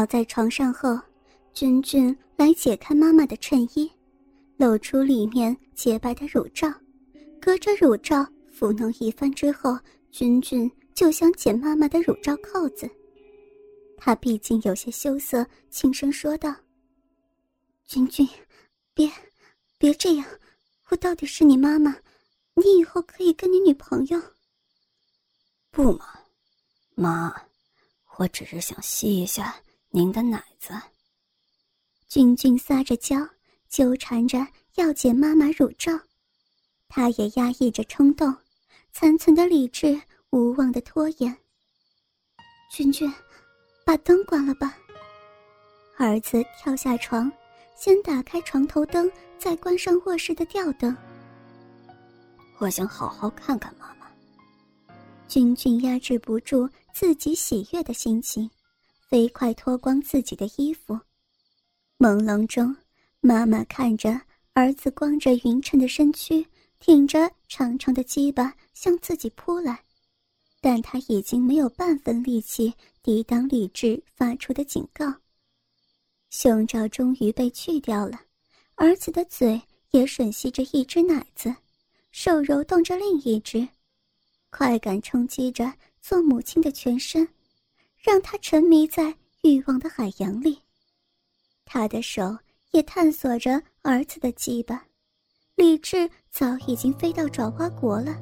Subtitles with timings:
[0.00, 0.98] 倒在床上后，
[1.52, 3.92] 君君来解开妈妈的衬衣，
[4.56, 6.72] 露出里面洁白的乳罩，
[7.38, 9.78] 隔着乳罩抚弄一番之后，
[10.10, 12.90] 君君就想解妈妈的乳罩扣子。
[13.98, 16.56] 他毕竟有些羞涩，轻声说道
[17.84, 18.26] ：“君君，
[18.94, 19.12] 别，
[19.76, 20.24] 别这样，
[20.88, 21.94] 我到底是你妈妈，
[22.54, 24.18] 你以后可以跟你女朋友。”
[25.70, 26.06] 不嘛，
[26.94, 27.30] 妈，
[28.16, 29.54] 我只是想吸一下
[29.92, 30.72] 您的奶子。
[32.06, 33.16] 君君撒着娇，
[33.68, 35.92] 纠缠着要解妈妈乳罩，
[36.88, 38.32] 他也压抑着冲动，
[38.92, 41.36] 残存的理智无望的拖延。
[42.70, 43.12] 君君，
[43.84, 44.76] 把灯关了吧。
[45.98, 47.30] 儿子跳下床，
[47.76, 50.96] 先打开床头灯，再关上卧室的吊灯。
[52.58, 54.06] 我想好好看看妈妈。
[55.26, 58.48] 君君压制不住自己喜悦的心情，
[59.10, 60.94] 飞快脱光自己的衣服。
[61.98, 62.76] 朦胧中，
[63.20, 64.20] 妈妈看着
[64.52, 66.46] 儿子光着匀称的身躯，
[66.78, 69.82] 挺着长长的鸡巴向自己扑来，
[70.60, 75.12] 但他已经没有半分力气抵挡理智发出的警告。
[76.30, 78.20] 胸罩终于被去掉了，
[78.76, 81.52] 儿子的嘴也吮吸着一只奶子，
[82.12, 83.66] 手揉动着另一只。
[84.50, 87.28] 快感冲击着做母亲的全身，
[88.02, 90.58] 让他沉迷在欲望的海洋里。
[91.64, 92.36] 他的手
[92.72, 94.78] 也探索着儿子的羁绊，
[95.54, 98.16] 理智早已经飞到爪哇国了。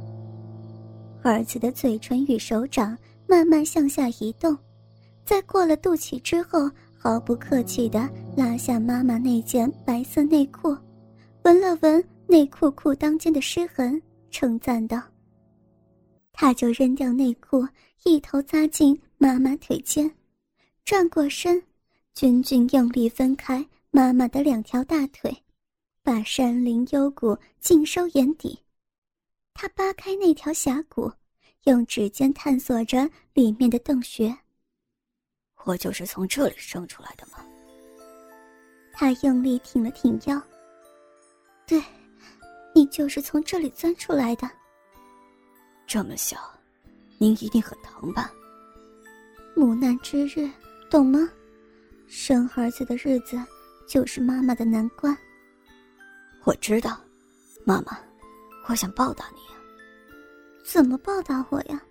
[1.22, 4.56] 儿子的嘴唇与手掌慢慢向下移动，
[5.24, 10.76] 在过了肚脐之后，毫不客气地拉下妈妈那件白色内裤，
[11.42, 15.02] 闻了闻内裤裤裆间的湿痕，称赞道。
[16.32, 17.66] 他就扔掉内裤，
[18.04, 20.08] 一头扎进妈妈腿间，
[20.84, 21.60] 转过身，
[22.14, 25.36] 君君用力分开妈妈的两条大腿，
[26.04, 28.56] 把山林幽谷尽收眼底。
[29.54, 31.12] 他扒开那条峡谷，
[31.64, 34.32] 用指尖探索着里面的洞穴。
[35.64, 37.44] 我就是从这里生出来的吗？
[38.92, 40.40] 他用力挺了挺腰。
[41.66, 41.82] 对，
[42.72, 44.48] 你就是从这里钻出来的。
[45.88, 46.38] 这么小，
[47.18, 48.32] 您一定很疼吧？
[49.58, 50.48] 母难之日，
[50.88, 51.28] 懂吗？
[52.06, 53.36] 生儿子的日子，
[53.88, 55.18] 就是妈妈的难关。
[56.44, 56.96] 我知道，
[57.64, 57.98] 妈妈，
[58.68, 59.40] 我想报答你。
[60.62, 61.82] 怎么报答我呀？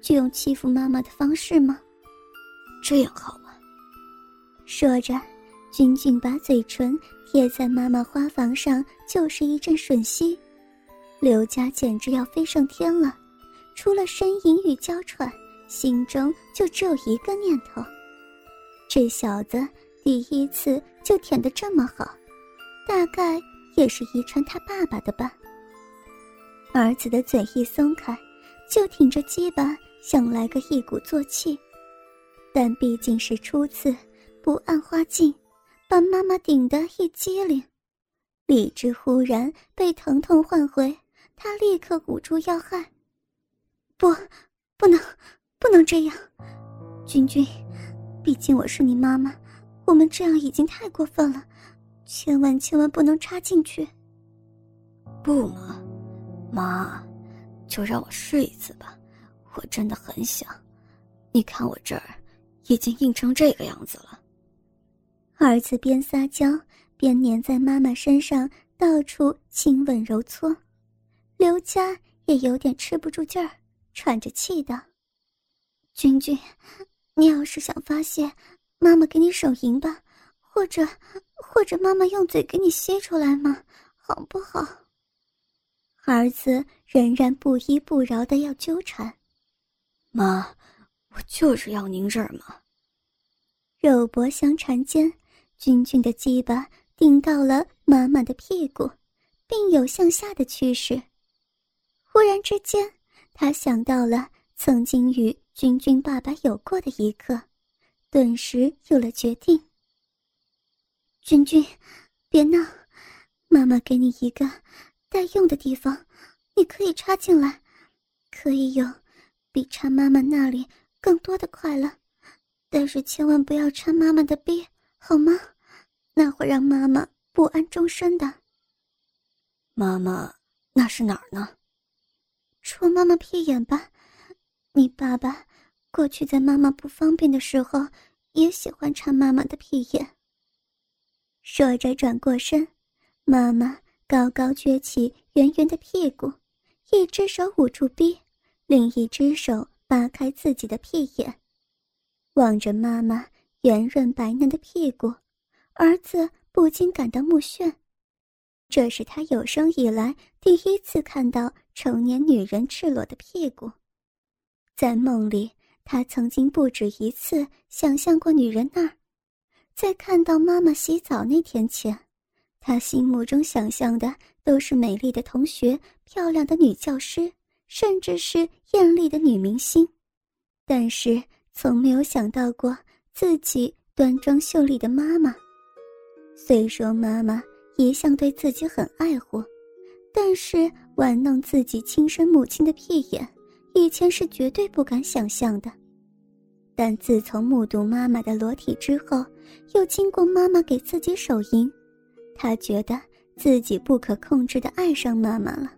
[0.00, 1.80] 就用欺负妈妈的方式吗？
[2.80, 3.50] 这样好吗？
[4.64, 5.20] 说着，
[5.72, 10.38] 君君把嘴唇贴在妈妈花房上，就是一阵吮吸。
[11.18, 13.16] 刘家简直要飞上天了。
[13.74, 15.28] 除了呻吟与娇喘，
[15.70, 17.80] 心中就只有一个念头：
[18.88, 19.56] 这小子
[20.02, 22.12] 第一次就舔得这么好，
[22.88, 23.40] 大概
[23.76, 25.32] 也是遗传他爸爸的吧。
[26.74, 28.18] 儿子的嘴一松开，
[28.68, 31.56] 就挺着鸡巴想来个一鼓作气，
[32.52, 33.94] 但毕竟是初次，
[34.42, 35.32] 不按花镜，
[35.88, 37.62] 把妈妈顶得一激灵，
[38.46, 40.98] 理智忽然被疼痛唤回，
[41.36, 42.90] 他立刻捂住要害。
[43.96, 44.12] 不，
[44.76, 45.00] 不能，
[45.60, 46.16] 不能这样，
[47.04, 47.46] 君君，
[48.24, 49.36] 毕竟我是你妈妈，
[49.84, 51.44] 我们这样已经太过分了，
[52.06, 53.86] 千万千万不能插进去。
[55.22, 55.78] 不嘛，
[56.50, 57.04] 妈，
[57.68, 58.98] 就让我试一次吧，
[59.52, 60.48] 我真的很想。
[61.30, 62.14] 你看我这儿，
[62.68, 64.18] 已经硬成这个样子了。
[65.36, 66.46] 儿子边撒娇
[66.96, 70.56] 边粘在妈妈身上，到处亲吻揉搓，
[71.36, 71.94] 刘佳
[72.24, 73.50] 也有点吃不住劲儿。
[73.92, 74.80] 喘着气的，
[75.94, 76.38] 君君，
[77.14, 78.32] 你要是想发泄，
[78.78, 80.02] 妈妈给你手淫吧，
[80.38, 80.86] 或者，
[81.34, 83.62] 或者妈妈用嘴给你吸出来嘛，
[83.96, 84.66] 好不好？
[86.06, 89.14] 儿子仍然不依不饶的要纠缠，
[90.10, 90.56] 妈，
[91.08, 92.56] 我就是要您这儿嘛。
[93.78, 95.12] 肉搏相缠间，
[95.58, 96.66] 君君的鸡巴
[96.96, 98.90] 顶到了妈妈的屁股，
[99.46, 101.02] 并有向下的趋势。
[102.04, 102.90] 忽然之间。
[103.32, 104.28] 他想到了
[104.62, 107.40] 曾经与君君爸爸有过的一刻，
[108.10, 109.70] 顿时有了决定。
[111.22, 111.64] 君君，
[112.28, 112.58] 别闹，
[113.48, 114.44] 妈妈给你一个
[115.08, 116.04] 待用的地方，
[116.54, 117.62] 你可以插进来，
[118.30, 118.84] 可以有
[119.50, 120.68] 比插妈妈那里
[121.00, 121.90] 更多的快乐，
[122.68, 124.68] 但是千万不要插妈妈的逼，
[124.98, 125.32] 好吗？
[126.12, 128.30] 那会让妈妈不安终身的。
[129.72, 130.34] 妈妈，
[130.74, 131.56] 那是哪儿呢？
[132.60, 133.89] 戳妈妈屁眼吧，
[134.72, 135.46] 你爸爸
[135.90, 137.88] 过去在妈妈不方便的时候，
[138.32, 140.16] 也喜欢插妈妈的屁眼。
[141.42, 142.68] 说着，转过身，
[143.24, 146.32] 妈妈高高撅起圆圆的屁股，
[146.92, 148.20] 一只手捂住逼，
[148.66, 151.40] 另一只手扒开自己的屁眼，
[152.34, 153.26] 望着妈妈
[153.62, 155.12] 圆润白嫩的屁股，
[155.74, 157.74] 儿子不禁感到目眩。
[158.68, 163.72] 这是他有生以来第一次看到成年女人赤裸的屁股，
[164.80, 165.50] 在梦里，
[165.84, 168.90] 他曾经不止一次想象过女人那儿。
[169.74, 171.94] 在看到妈妈洗澡那天前，
[172.60, 177.30] 他心目中想象的都是美丽的同学、漂亮的女教师，
[177.68, 179.86] 甚至是艳丽的女明星，
[180.64, 181.22] 但是
[181.52, 182.74] 从没有想到过
[183.12, 185.34] 自己端庄秀丽的妈妈。
[186.34, 187.42] 虽说妈妈。
[187.76, 189.42] 一向对自己很爱护，
[190.12, 193.26] 但是玩弄自己亲生母亲的屁眼，
[193.74, 195.70] 以前是绝对不敢想象的。
[196.74, 199.24] 但自从目睹妈妈的裸体之后，
[199.74, 201.70] 又经过妈妈给自己手淫，
[202.34, 202.98] 他觉得
[203.36, 205.72] 自己不可控制的爱上妈妈了。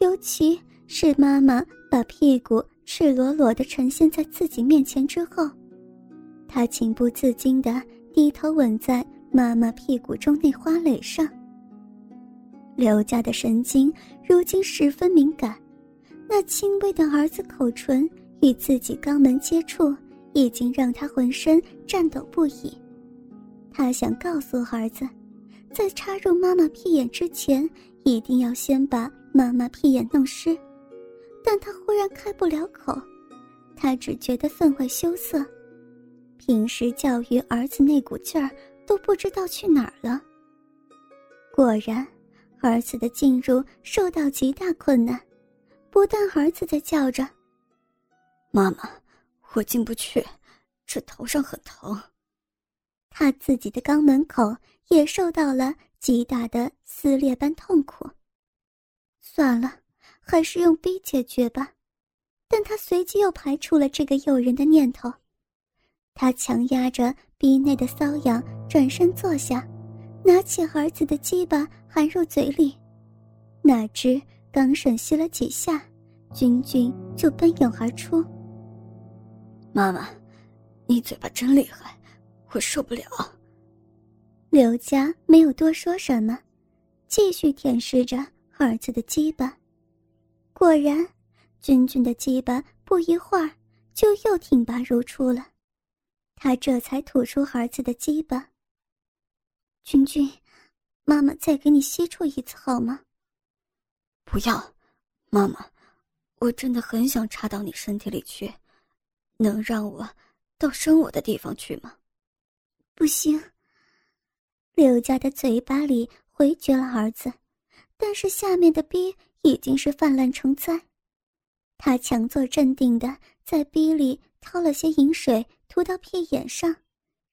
[0.00, 5.48] 尤其是妈妈把屁股赤裸裸的呈现在自己面前之后，
[6.48, 7.82] 他情不自禁的
[8.12, 9.04] 低头吻在。
[9.36, 11.28] 妈妈屁股中那花蕾上。
[12.76, 13.92] 刘家的神经
[14.24, 15.56] 如今十分敏感，
[16.36, 18.10] 那轻微的儿子口唇
[18.42, 19.94] 与自己肛门接触，
[20.32, 22.76] 已经让他浑身颤抖不已。
[23.72, 25.08] 他想告诉儿子，
[25.72, 27.70] 在插入妈妈屁眼之前，
[28.02, 30.58] 一定要先把妈妈屁眼弄湿，
[31.44, 32.92] 但他忽然开不了口，
[33.76, 35.40] 他只觉得分外羞涩。
[36.36, 38.50] 平时教育儿子那股劲儿。
[38.86, 40.20] 都不知道去哪儿了。
[41.54, 42.06] 果然，
[42.60, 45.18] 儿子的进入受到极大困难。
[45.94, 47.24] 不但儿子在叫着
[48.50, 48.90] ：“妈妈，
[49.52, 50.26] 我进不去，
[50.84, 51.96] 这头上很疼。”
[53.10, 54.56] 他自己的肛门口
[54.88, 58.10] 也受到了极大的撕裂般痛苦。
[59.20, 59.72] 算了，
[60.18, 61.70] 还是用逼解决吧。
[62.48, 65.12] 但他随即又排除了这个诱人的念头。
[66.12, 69.64] 他强压着逼内的瘙痒，转身坐下，
[70.24, 72.76] 拿起儿子的鸡巴含入嘴里。
[73.62, 74.20] 哪知
[74.54, 75.84] 刚吮吸了几下，
[76.32, 78.24] 君君就奔涌而出。
[79.72, 80.08] 妈妈，
[80.86, 81.98] 你嘴巴真厉害，
[82.52, 83.02] 我受不了。
[84.50, 86.38] 刘家没有多说什么，
[87.08, 88.16] 继续舔舐着
[88.56, 89.58] 儿子的鸡巴。
[90.52, 91.04] 果然，
[91.60, 93.50] 君君的鸡巴不一会儿
[93.92, 95.44] 就又挺拔如初了。
[96.36, 98.50] 他这才吐出儿子的鸡巴。
[99.82, 100.30] 君君，
[101.04, 103.00] 妈妈再给你吸出一次好吗？
[104.34, 104.74] 不要，
[105.30, 105.64] 妈妈，
[106.40, 108.52] 我真的很想插到你身体里去，
[109.36, 110.08] 能让我
[110.58, 111.94] 到生我的地方去吗？
[112.96, 113.40] 不行。
[114.74, 117.32] 刘家的嘴巴里回绝了儿子，
[117.96, 120.82] 但是下面的逼已经是泛滥成灾。
[121.78, 125.46] 他强作镇定的在逼里掏了些饮水。
[125.68, 126.74] 涂到屁眼上，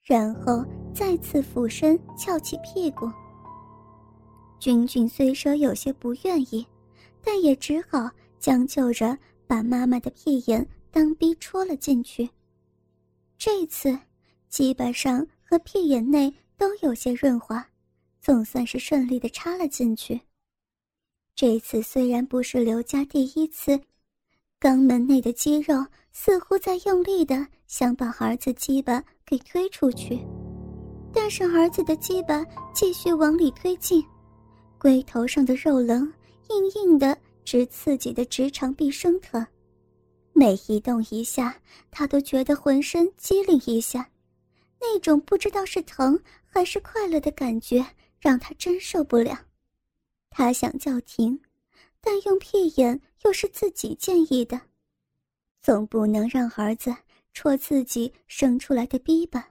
[0.04, 0.64] 然后
[0.96, 3.12] 再次俯身翘起屁股。
[4.60, 6.66] 君君虽说有些不愿意，
[7.24, 8.10] 但也只好
[8.40, 12.30] 将就着把妈妈的屁眼当逼戳了进去。
[13.38, 13.98] 这次，
[14.50, 17.66] 鸡巴上和屁眼内都有些润滑，
[18.20, 20.20] 总算是顺利的插了进去。
[21.36, 23.80] 这次虽然不是刘家第一次，
[24.60, 27.48] 肛门内的肌肉似乎在用力的。
[27.72, 30.20] 想把儿子鸡巴给推出去，
[31.14, 34.04] 但是儿子的鸡巴继续往里推进，
[34.78, 36.12] 龟头上的肉棱
[36.52, 39.46] 硬硬的，直刺激的直肠壁生疼。
[40.34, 44.10] 每一动一下，他都觉得浑身机灵一下，
[44.80, 47.86] 那种不知道是疼还是快乐的感觉
[48.20, 49.38] 让他真受不了。
[50.30, 51.40] 他想叫停，
[52.00, 54.60] 但用屁眼又是自己建议的，
[55.62, 56.96] 总不能让儿子。
[57.34, 59.48] 戳自己生出来的逼吧。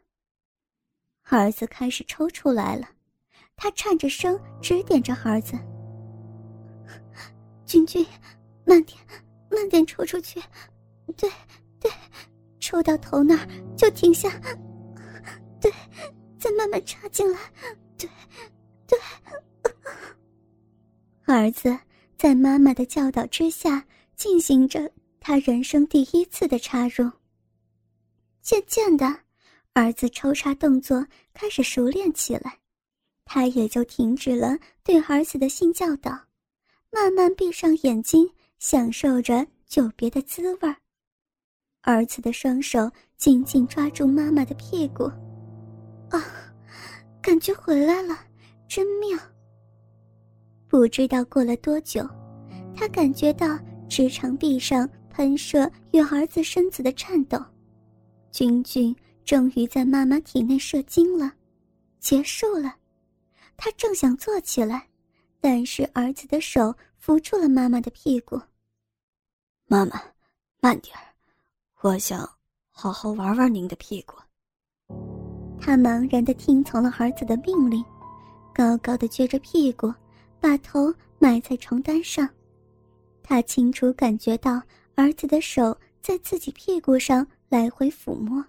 [1.23, 2.87] 儿子开始抽出来了，
[3.57, 5.55] 他颤着声指点着儿子
[7.71, 8.05] ：“君君，
[8.67, 8.99] 慢点，
[9.49, 10.43] 慢点抽出去，
[11.17, 11.31] 对，
[11.79, 11.89] 对，
[12.59, 13.47] 抽到头那儿
[13.77, 14.29] 就停下，
[15.61, 15.73] 对，
[16.37, 17.39] 再慢慢插进来，
[17.97, 18.11] 对，
[18.89, 18.99] 对。”
[21.27, 21.79] 儿子
[22.19, 23.87] 在妈妈的教导之下
[24.17, 27.09] 进行着他人生第一次的插入。
[28.43, 29.07] 渐渐的，
[29.75, 32.59] 儿子抽插动作开始熟练起来，
[33.25, 36.19] 他也就停止了对儿子的性教导，
[36.93, 38.29] 慢慢闭上眼睛，
[38.59, 40.75] 享受着久别的滋味
[41.83, 45.05] 儿子的双手紧紧抓住妈妈的屁股，
[46.11, 46.21] 啊，
[47.23, 48.19] 感觉回来了，
[48.69, 49.19] 真妙。
[50.69, 52.07] 不知道过了多久，
[52.77, 57.43] 他感觉到直肠壁上喷射与儿子身子的颤抖，
[58.31, 58.95] 君君
[59.25, 61.33] 终于在妈妈体内射精了，
[61.99, 62.75] 结束了。
[63.57, 64.87] 他正想坐起来，
[65.41, 68.41] 但是儿子的手扶住了妈妈的屁股。
[69.67, 70.01] 妈妈，
[70.61, 70.97] 慢点。
[71.81, 72.29] 我想
[72.69, 74.17] 好好玩玩您的屁股。
[75.59, 77.85] 他茫然的听从了儿子的命令，
[78.55, 79.93] 高高的撅着屁股，
[80.41, 82.29] 把头埋在床单上。
[83.23, 84.61] 他清楚感觉到
[84.95, 88.45] 儿子的手在自己屁股上来回抚摸。